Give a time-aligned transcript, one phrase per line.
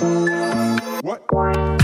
[0.00, 1.79] What?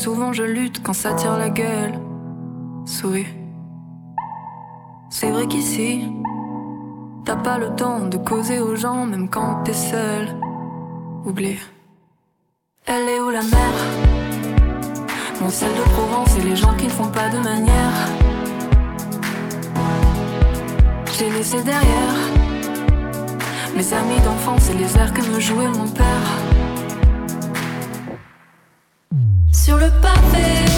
[0.00, 1.92] souvent je lutte quand ça tire la gueule.
[2.86, 3.26] Souris.
[5.10, 6.08] C'est vrai qu'ici,
[7.26, 10.28] t'as pas le temps de causer aux gens, même quand t'es seul.
[11.26, 11.58] Oublie.
[12.86, 13.72] Elle est où la mer
[15.42, 17.96] Mon sel de Provence et les gens qui ne font pas de manière.
[21.18, 22.16] J'ai laissé derrière
[23.76, 26.69] mes amis d'enfance et les airs que me jouait mon père
[29.70, 30.69] sur le parfait.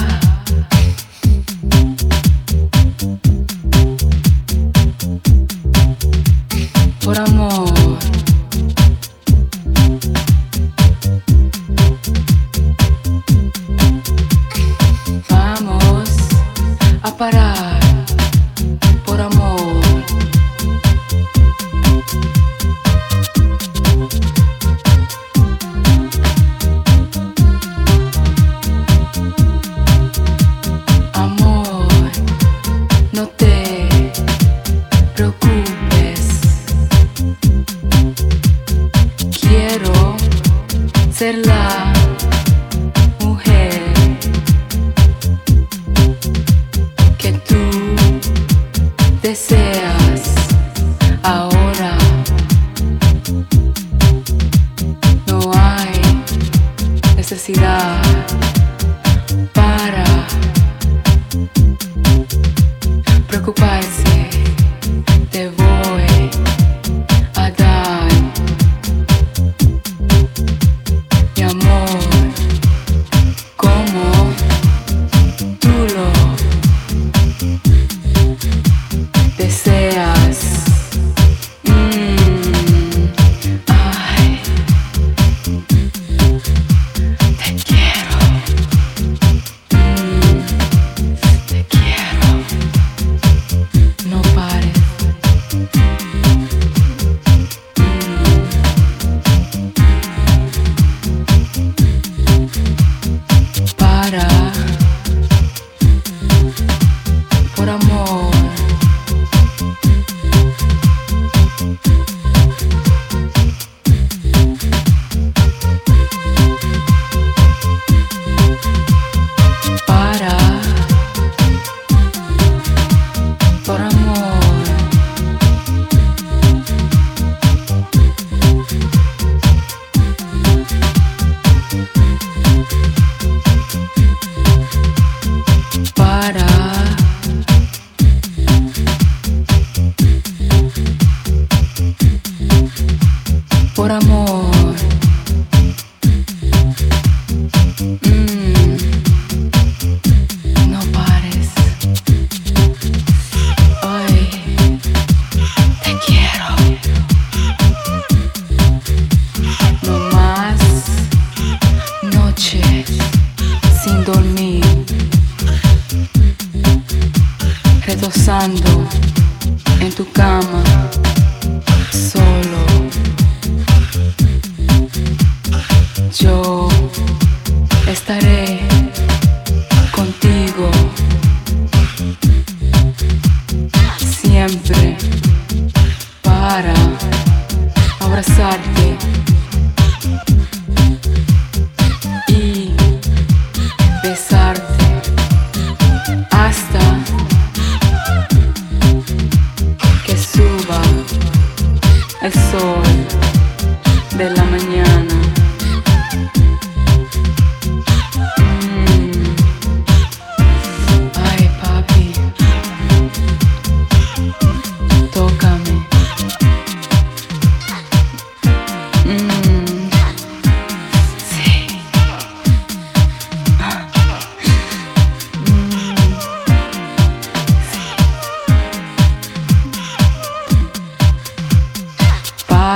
[0.00, 0.29] far.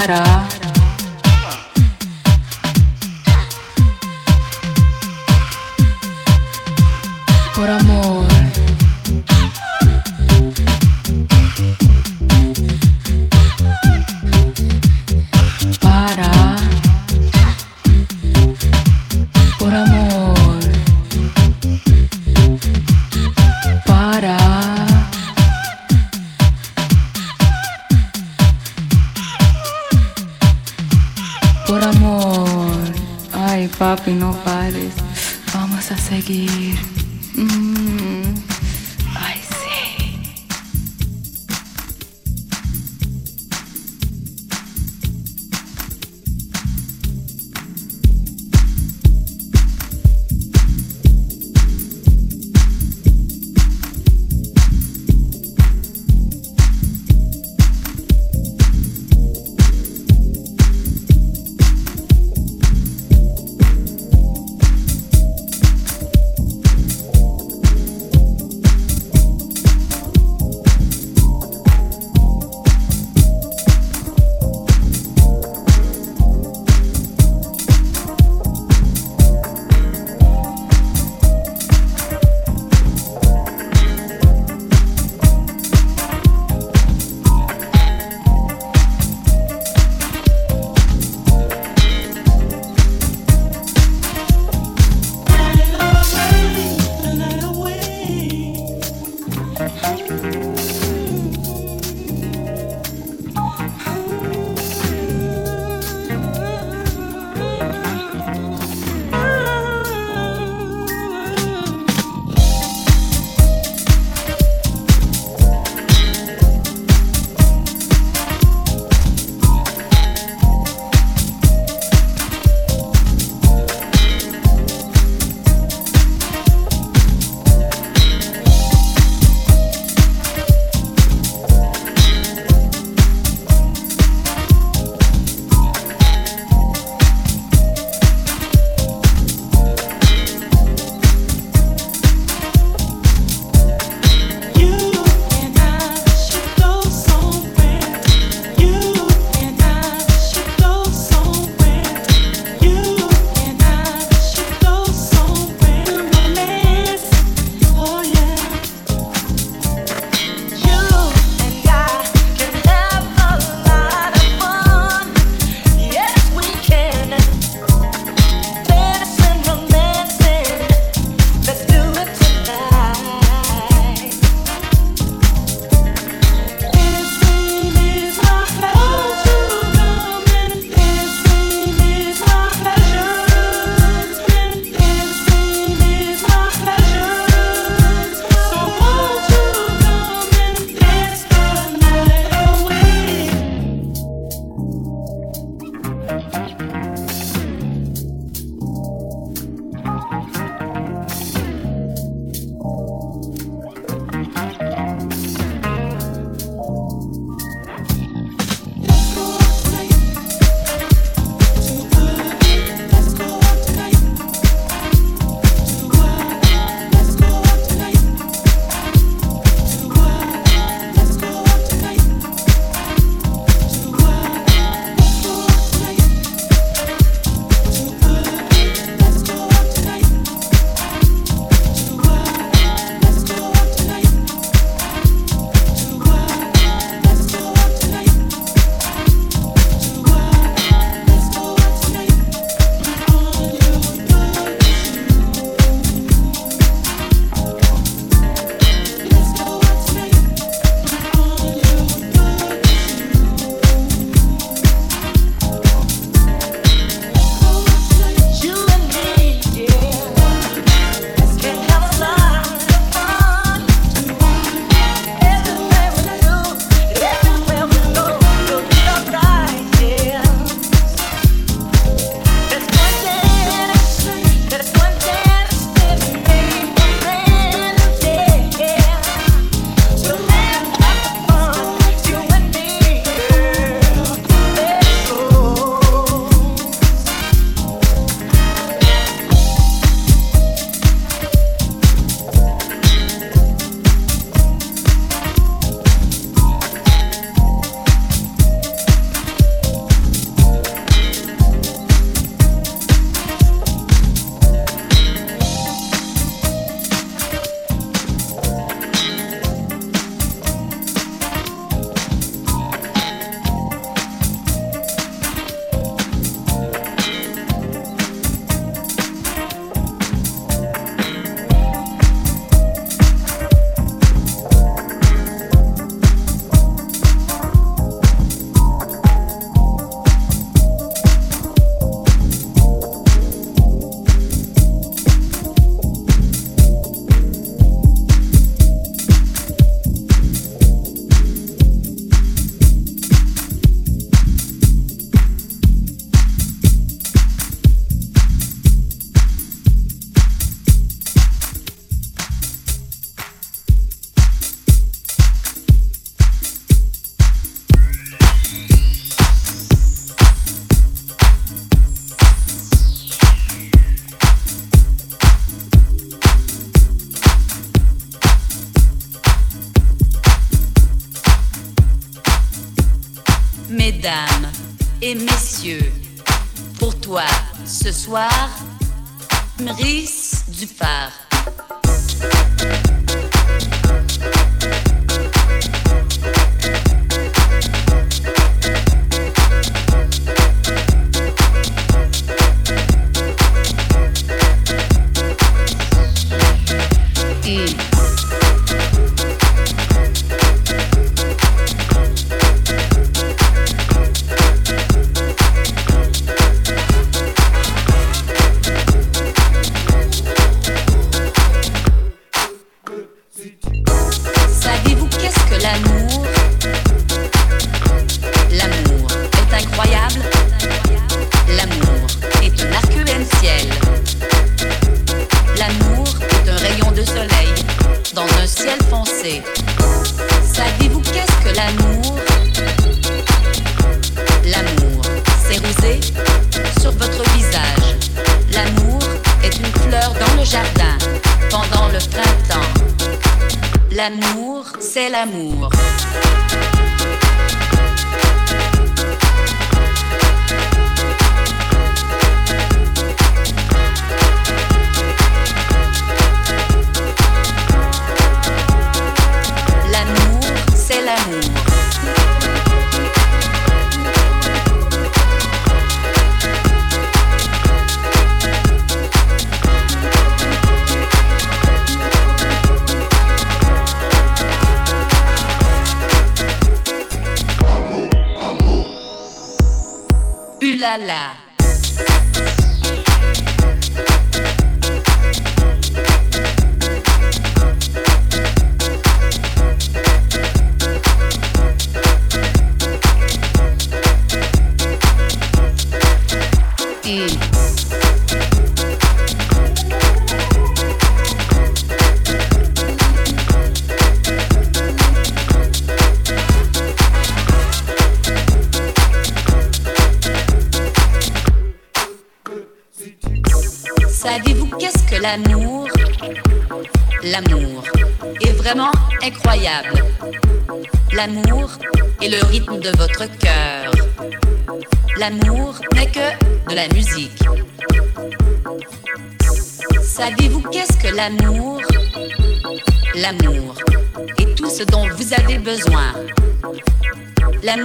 [0.07, 0.54] Para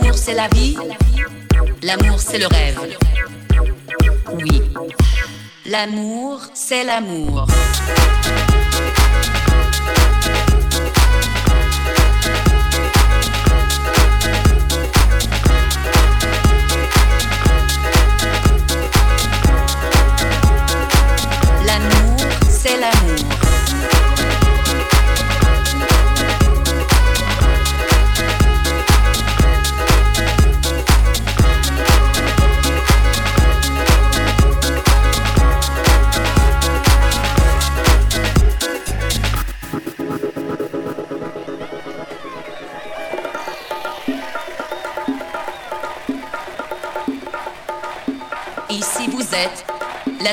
[0.02, 0.78] L'amour c'est la vie,
[1.84, 2.80] l'amour c'est le rêve.
[4.32, 4.62] Oui,
[5.66, 7.46] l'amour c'est l'amour.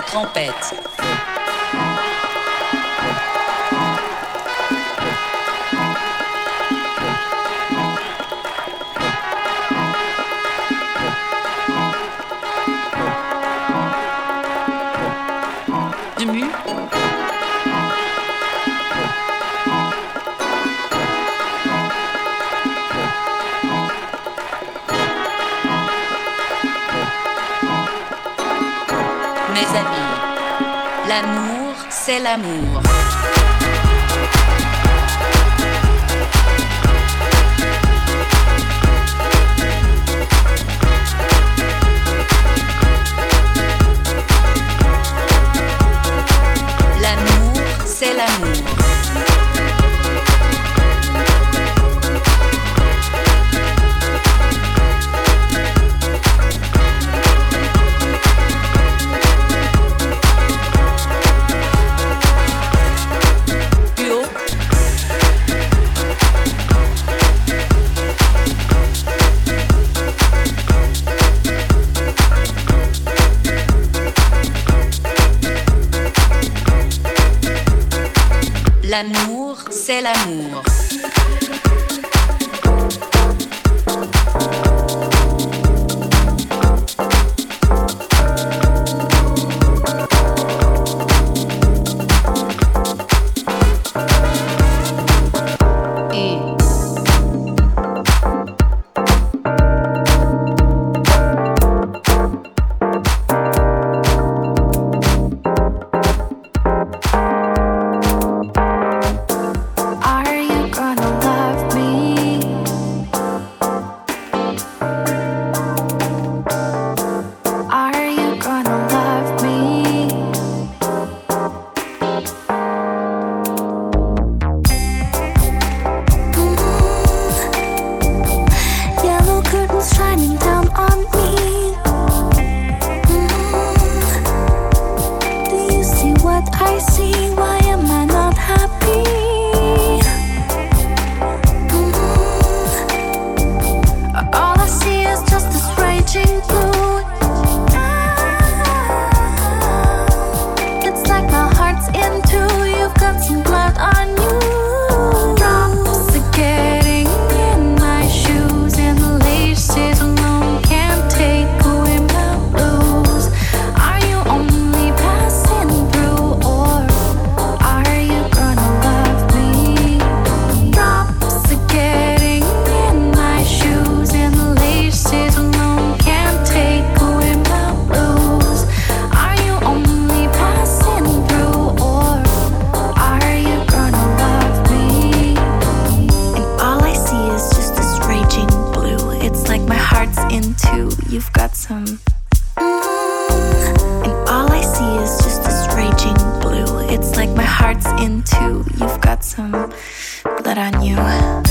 [0.07, 0.86] trompette.
[32.37, 32.83] L'amour,
[200.71, 201.46] blood on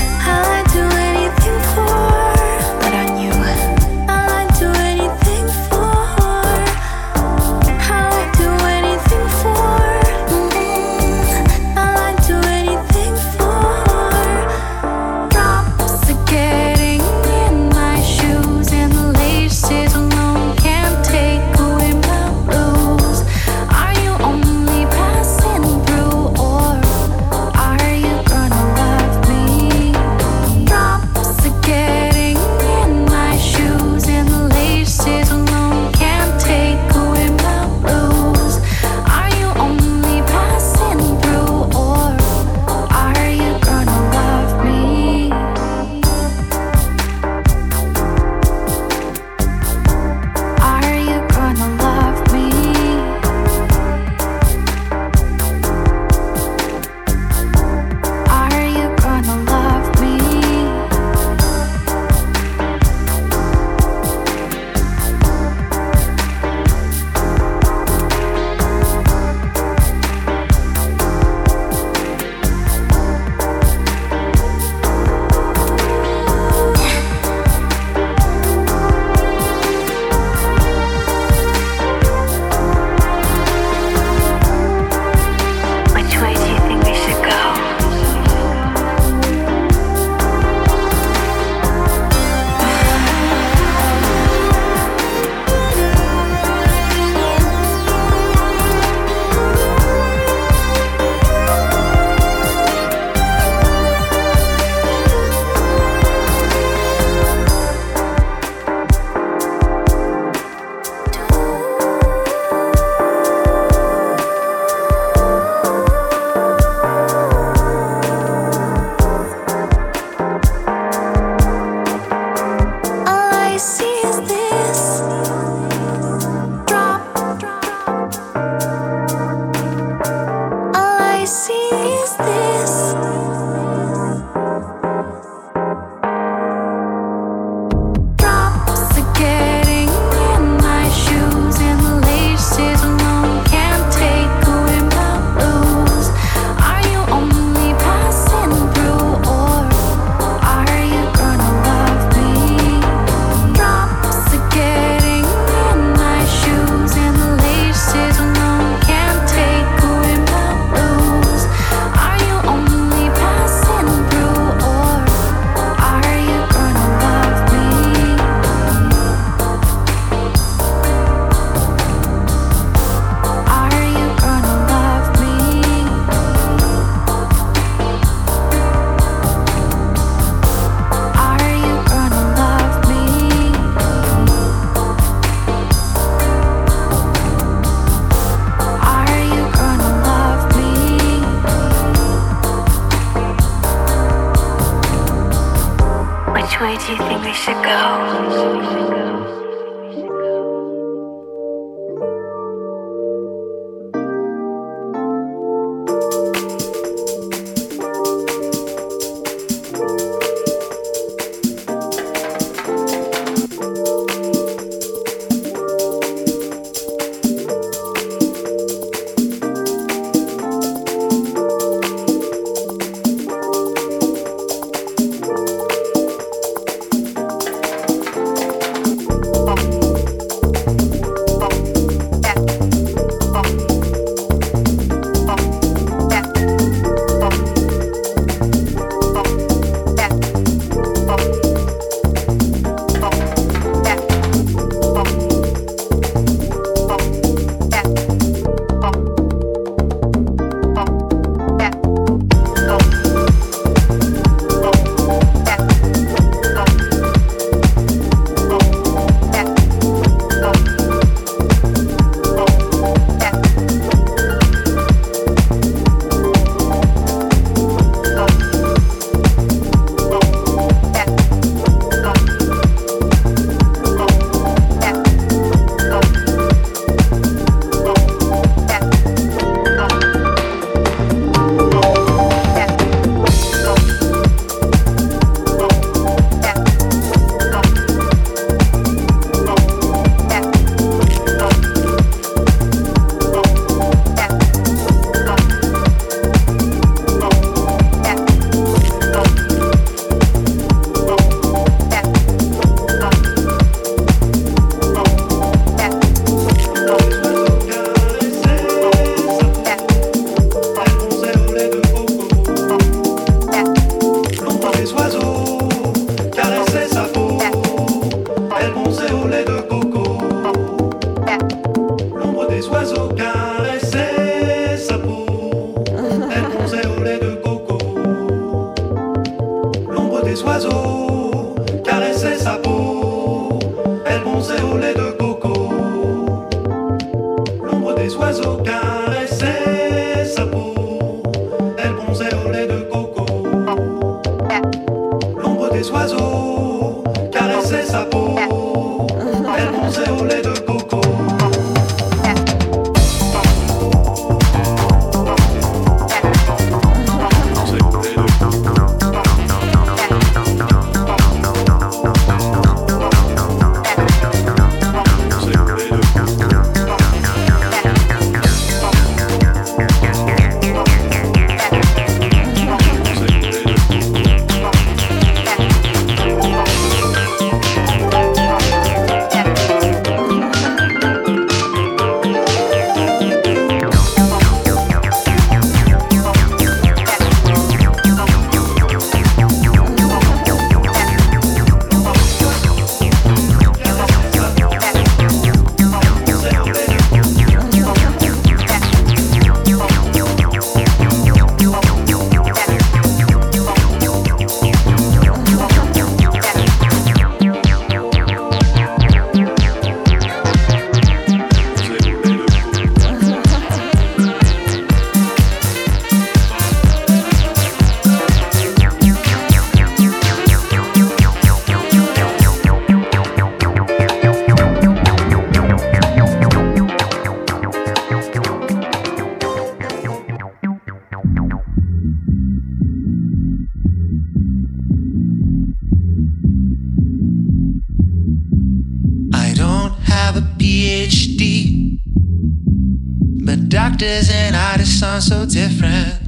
[443.96, 446.20] Doctors and artists sound so different.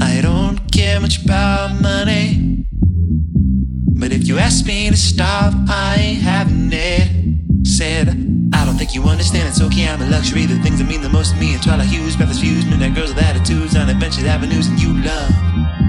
[0.00, 2.64] I don't care much about money.
[4.00, 7.66] But if you ask me to stop, I ain't having it.
[7.66, 8.08] Said,
[8.54, 10.46] I don't think you understand, it's okay, I'm a luxury.
[10.46, 13.12] The things that mean the most to me are Twilight hues, breathless Fused, Midnight Girls
[13.14, 15.81] with Attitudes on Adventures Avenues, and you love.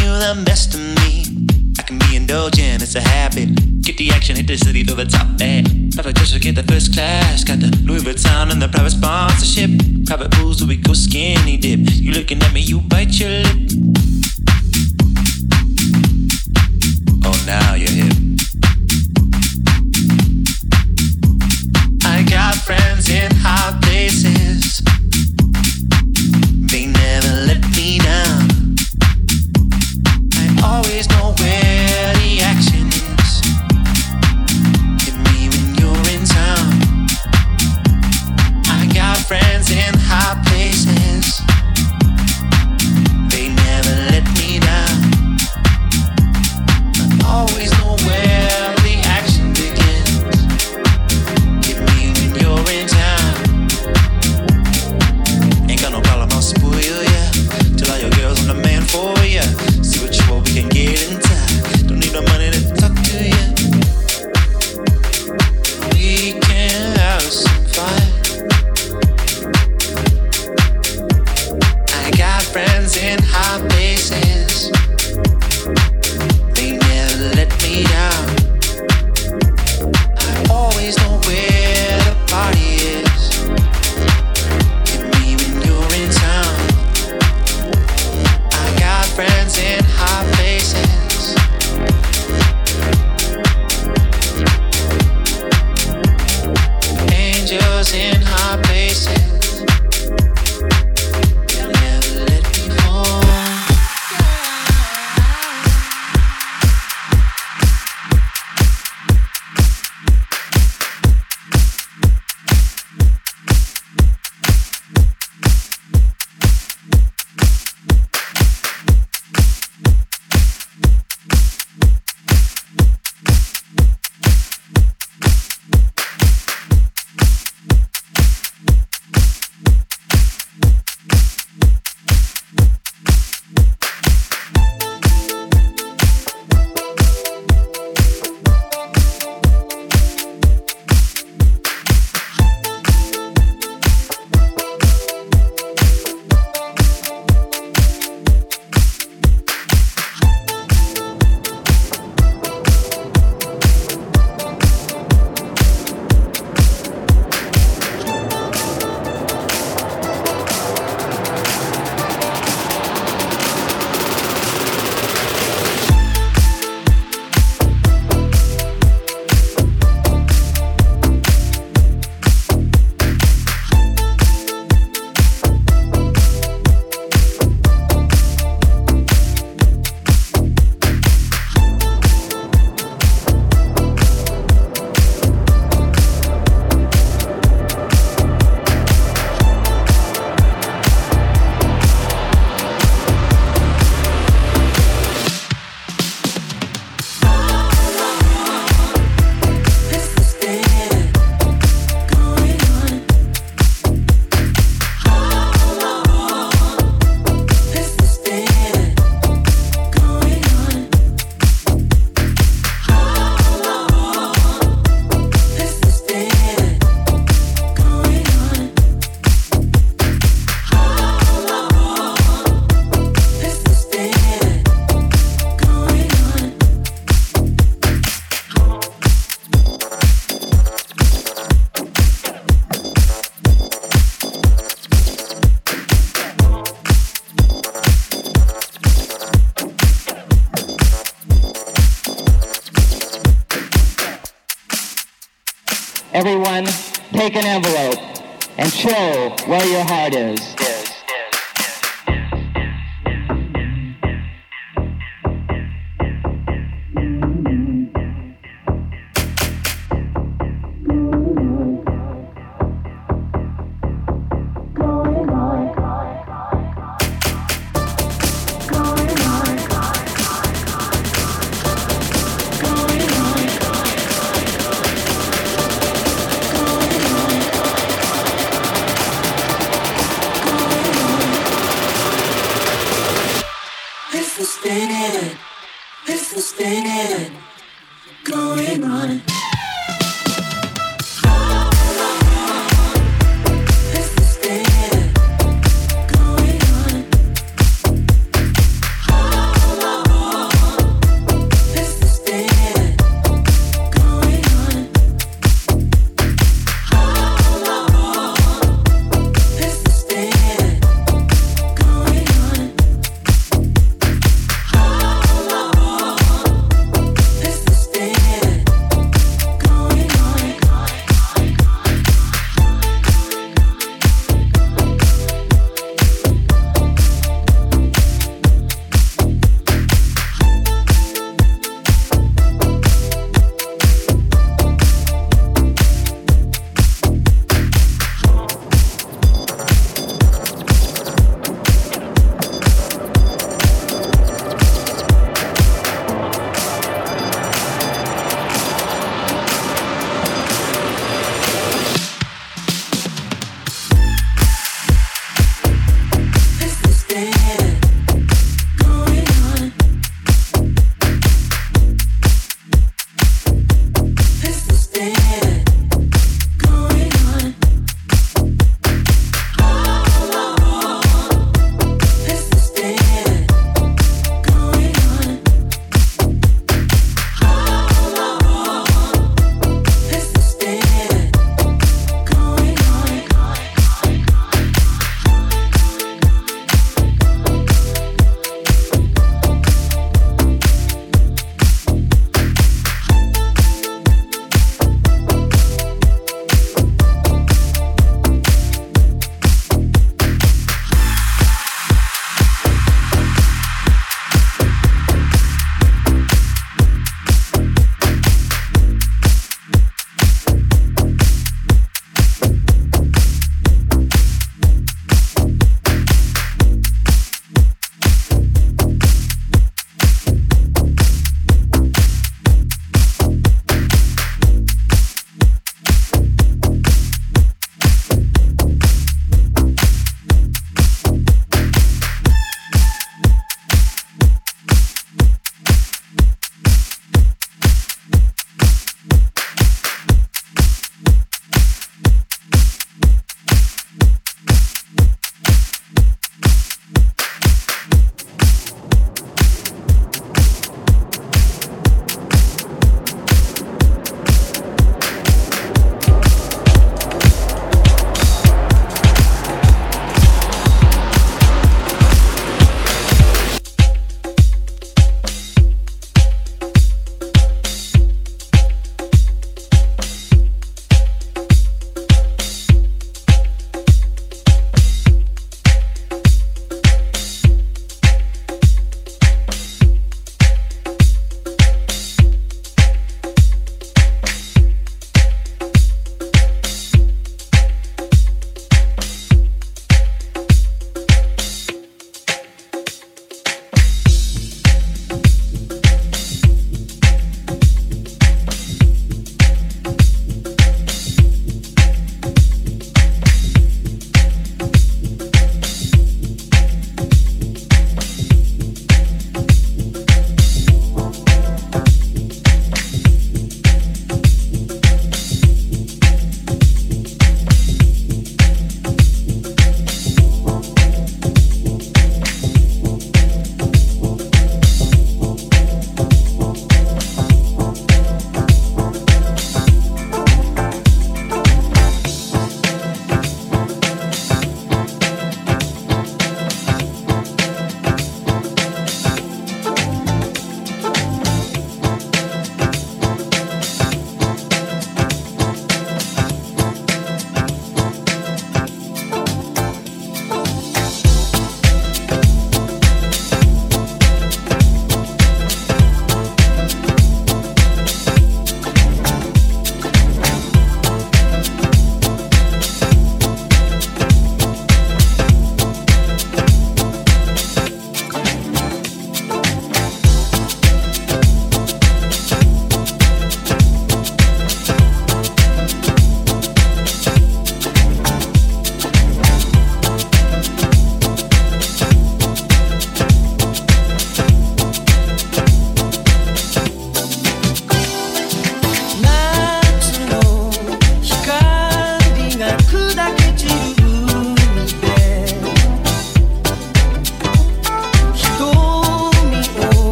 [0.00, 1.24] you the best of me.
[1.78, 3.48] I can be indulgent, it's a habit.
[3.82, 5.62] Get the action, hit the city to the top, eh?
[5.94, 7.44] Private just to get the first class.
[7.44, 9.70] Got the Louis Vuitton and the private sponsorship.
[10.06, 11.80] Private pools, we go skinny dip?
[11.94, 13.87] You looking at me, you bite your lip